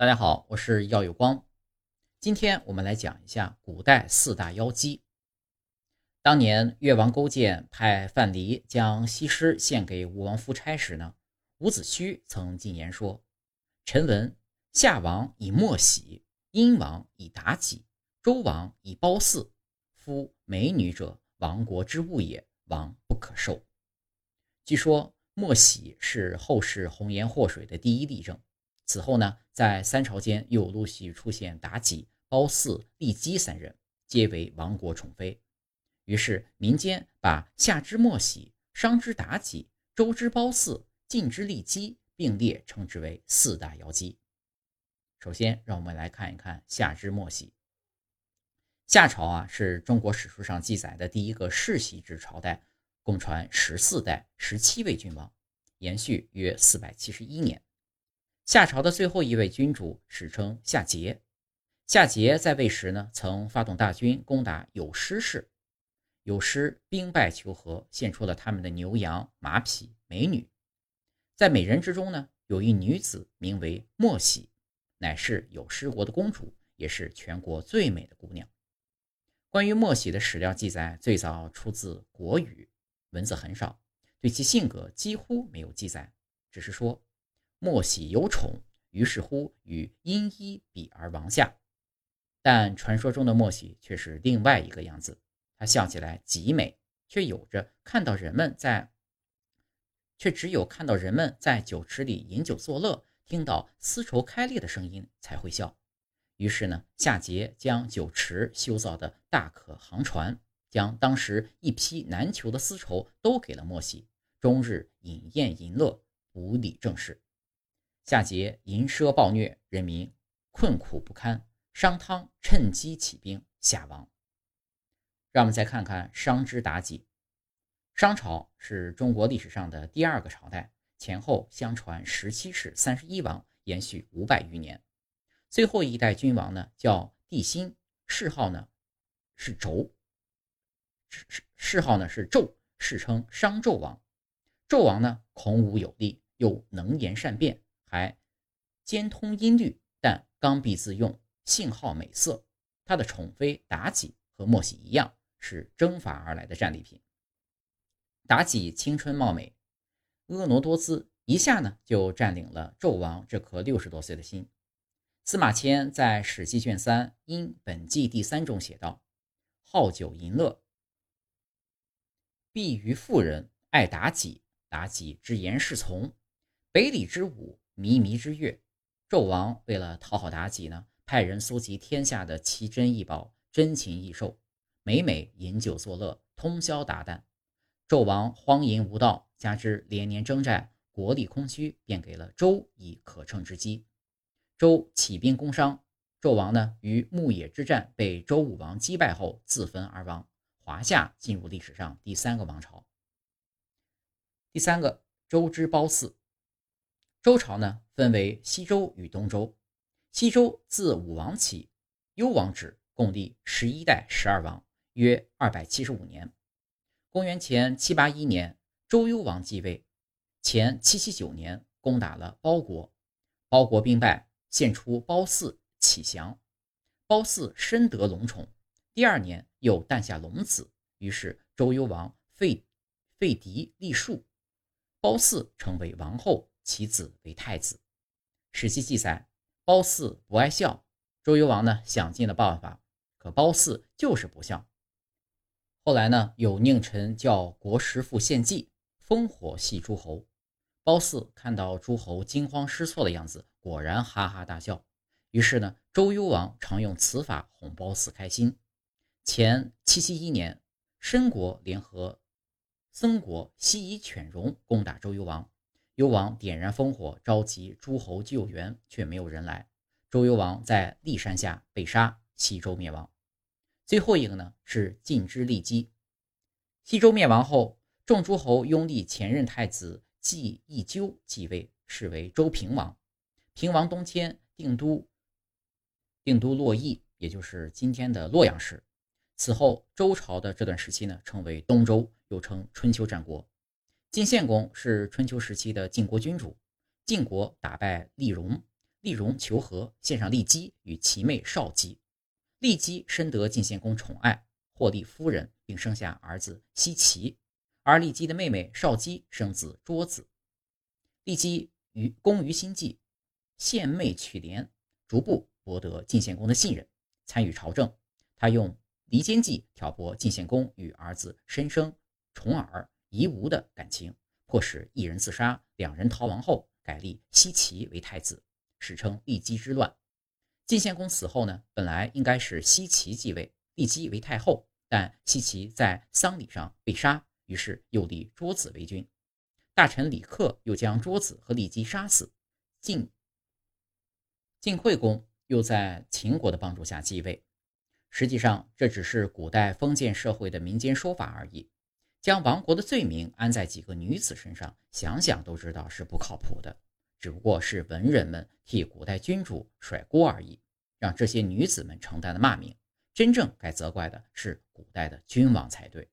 [0.00, 1.44] 大家好，我是耀有光。
[2.20, 5.02] 今天我们来讲一下古代四大妖姬。
[6.22, 11.14] 当年越王勾践派范蠡将西施献给吴王夫差时呢，
[11.58, 13.22] 伍子胥曾进言说
[13.84, 14.34] ：“臣闻
[14.72, 17.84] 夏王以莫喜，殷王以妲己，
[18.22, 19.52] 周王以褒姒。
[19.96, 23.62] 夫美女者，亡国之物也，王不可受。”
[24.64, 28.40] 据说莫喜是后世红颜祸水的第一例证。
[28.90, 35.40] 此后呢，在三朝间又陆续出现妲己、褒姒、骊姬三人，皆为亡国宠妃。
[36.06, 44.18] 于是民间把夏之末喜、商之妲己、周之褒姒、晋之骊姬并列称之为四大妖姬。
[45.20, 47.52] 首先，让我们来看一看夏之末喜。
[48.88, 52.60] 夏朝啊，是中国史书上记载的第一个世袭制朝代，
[53.04, 55.32] 共传十四代，十七位君王，
[55.78, 57.62] 延续约四百七十一年。
[58.50, 61.20] 夏朝的最后一位君主史称夏桀。
[61.86, 65.48] 夏桀在位时呢，曾发动大军攻打有师氏，
[66.24, 70.48] 有师兵败求和，献出了他们的牛羊马匹美女。
[71.36, 74.48] 在美人之中呢，有一女子名为莫喜，
[74.98, 78.48] 乃是有师国的公主，也是全国最美的姑娘。
[79.48, 82.68] 关于莫喜的史料记载，最早出自《国语》，
[83.10, 83.80] 文字很少，
[84.18, 86.12] 对其性格几乎没有记载，
[86.50, 87.00] 只是说。
[87.62, 91.54] 莫喜有宠，于是乎与殷伊比而亡下。
[92.40, 95.20] 但传说中的莫喜却是另外一个样子，
[95.58, 98.90] 她笑起来极美，却有着看到人们在，
[100.16, 105.76] 却只有看到人们在酒池里饮酒作乐，听到丝绸开裂的声音才会笑。
[106.38, 114.08] 于是呢，夏桀将酒池修造的大可航船，将当时一批难求的丝绸都给了莫喜，
[114.40, 116.02] 终日饮宴淫乐，
[116.32, 117.20] 不理政事。
[118.10, 120.12] 夏桀淫奢暴虐，人民
[120.50, 121.46] 困苦不堪。
[121.72, 124.10] 商汤趁机起兵，夏亡。
[125.30, 127.06] 让我们再看看商之妲己。
[127.94, 134.82] 商朝是中国历史上的第二个朝代，前后相传十七世三十一王，延续五百余年。
[135.48, 137.76] 最后一代君王呢，叫帝辛，
[138.08, 138.68] 谥号呢
[139.36, 139.88] 是纣，
[141.08, 144.02] 谥谥号呢是纣，世称商纣王。
[144.68, 147.62] 纣王呢，孔武有力，又能言善辩。
[147.90, 148.16] 还
[148.84, 152.46] 兼通音律，但刚愎自用，性好美色。
[152.84, 157.02] 他的宠妃妲己和莫喜一样，是征伐而来的战利品。
[158.28, 159.56] 妲己青春貌美，
[160.28, 164.48] 婀娜多姿，一下呢就占领了纣王这颗六十多岁的心。
[165.24, 169.02] 司马迁在《史记》卷三《因本纪》第三中写道
[169.62, 170.62] ：“好酒淫乐，
[172.52, 174.42] 必于妇人，爱妲己。
[174.70, 176.12] 妲己之言是从，
[176.70, 178.60] 北里之舞。”靡靡之乐，
[179.08, 184.38] 纣王为了讨好妲己呢，派人搜集天下的奇珍异宝、珍禽异兽，
[184.82, 187.22] 每每饮酒作乐，通宵达旦。
[187.88, 193.86] 纣王荒淫无道，加之连年征战，国力空虚，便给了周以可乘之机。
[194.58, 195.82] 周起兵攻商，
[196.20, 200.28] 纣王呢于牧野之战被周武王击败后自焚而亡。
[200.58, 202.84] 华夏进入历史上第三个王朝。
[204.52, 206.14] 第三个，周之褒姒。
[207.22, 209.54] 周朝呢，分为西周与东周。
[210.10, 211.68] 西周自武王起，
[212.14, 214.64] 幽王止，共历十一代十二王，
[214.94, 216.32] 约二百七十五年。
[217.10, 218.58] 公元前七八一年，
[218.88, 219.84] 周幽王继位，
[220.40, 222.90] 前七七九年攻打了包国，
[223.50, 226.40] 包国兵败，献出褒姒启降。
[227.06, 228.48] 褒姒深得龙宠，
[228.94, 232.64] 第二年又诞下龙子，于是周幽王废
[233.18, 234.24] 废嫡立庶，
[235.02, 236.49] 褒姒成为王后。
[236.70, 237.80] 其子为太子。
[238.52, 239.28] 史记记载，
[239.64, 240.84] 褒姒不爱笑，
[241.20, 242.80] 周幽王呢想尽了办法，
[243.18, 244.68] 可褒姒就是不笑。
[245.82, 248.70] 后来呢，有佞臣叫国师傅献计，
[249.04, 250.28] 烽火戏诸侯。
[250.84, 254.86] 褒姒看到诸侯惊慌失措的样子，果然哈哈大笑。
[255.32, 258.56] 于是呢，周幽王常用此法哄褒姒开心。
[259.24, 260.62] 前七七一年，
[261.00, 262.20] 申国联合
[262.92, 265.50] 曾国、西夷犬戎攻打周幽王。
[266.00, 269.68] 幽王点燃烽火，召集诸侯救援，却没有人来。
[270.10, 273.10] 周幽王在骊山下被杀，西周灭亡。
[273.84, 275.90] 最后一个呢是晋之骊姬。
[276.84, 282.96] 西周灭亡后，众诸侯拥立前任太子季义纠继位，是为周平王。
[283.52, 285.06] 平王东迁定都，
[286.24, 288.82] 定都洛邑，也就是今天的洛阳市。
[289.36, 293.46] 此后，周朝的这段时期呢，称为东周，又称春秋战国。
[294.10, 296.56] 晋献公是春秋时期的晋国君主，
[297.06, 298.60] 晋国打败厉戎，
[299.02, 301.96] 丽戎求和，献上骊姬与其妹少姬。
[302.58, 307.38] 骊姬深得晋献公宠爱，获立夫人，并生下儿子奚齐。
[307.84, 310.26] 而骊姬的妹妹少姬生子卓子。
[311.24, 312.98] 骊姬于攻于心计，
[313.58, 314.66] 献媚取怜，
[315.06, 316.84] 逐步博得晋献公的信任，
[317.26, 317.94] 参与朝政。
[318.36, 321.94] 他用离间计挑拨晋献公与儿子申生、
[322.34, 324.14] 重耳、夷吾的感情，
[324.46, 326.68] 迫使一人自杀，两人逃亡后。
[326.82, 328.42] 改立西齐为太子，
[328.78, 329.94] 史称骊姬之乱。
[330.66, 339.06] 晋献公死后呢，本来应该是西齐继位，骊姬为太后，但西齐在丧礼上被杀，于是又立卓子为君。
[339.74, 342.32] 大臣李克又将卓子和骊姬杀死。
[342.80, 343.08] 晋
[344.60, 347.44] 晋惠公又在秦国的帮助下继位。
[348.08, 351.70] 实际上，这只是古代封建社会的民间说法而已。
[352.20, 356.76] 将亡国的罪名安在几个女子身上，想想都知道是不靠谱的。
[357.18, 360.58] 只不过是文人们替古代君主甩锅而已，
[360.98, 362.74] 让这些女子们承担了骂名。
[363.12, 366.08] 真正该责怪的是古代的君王才对。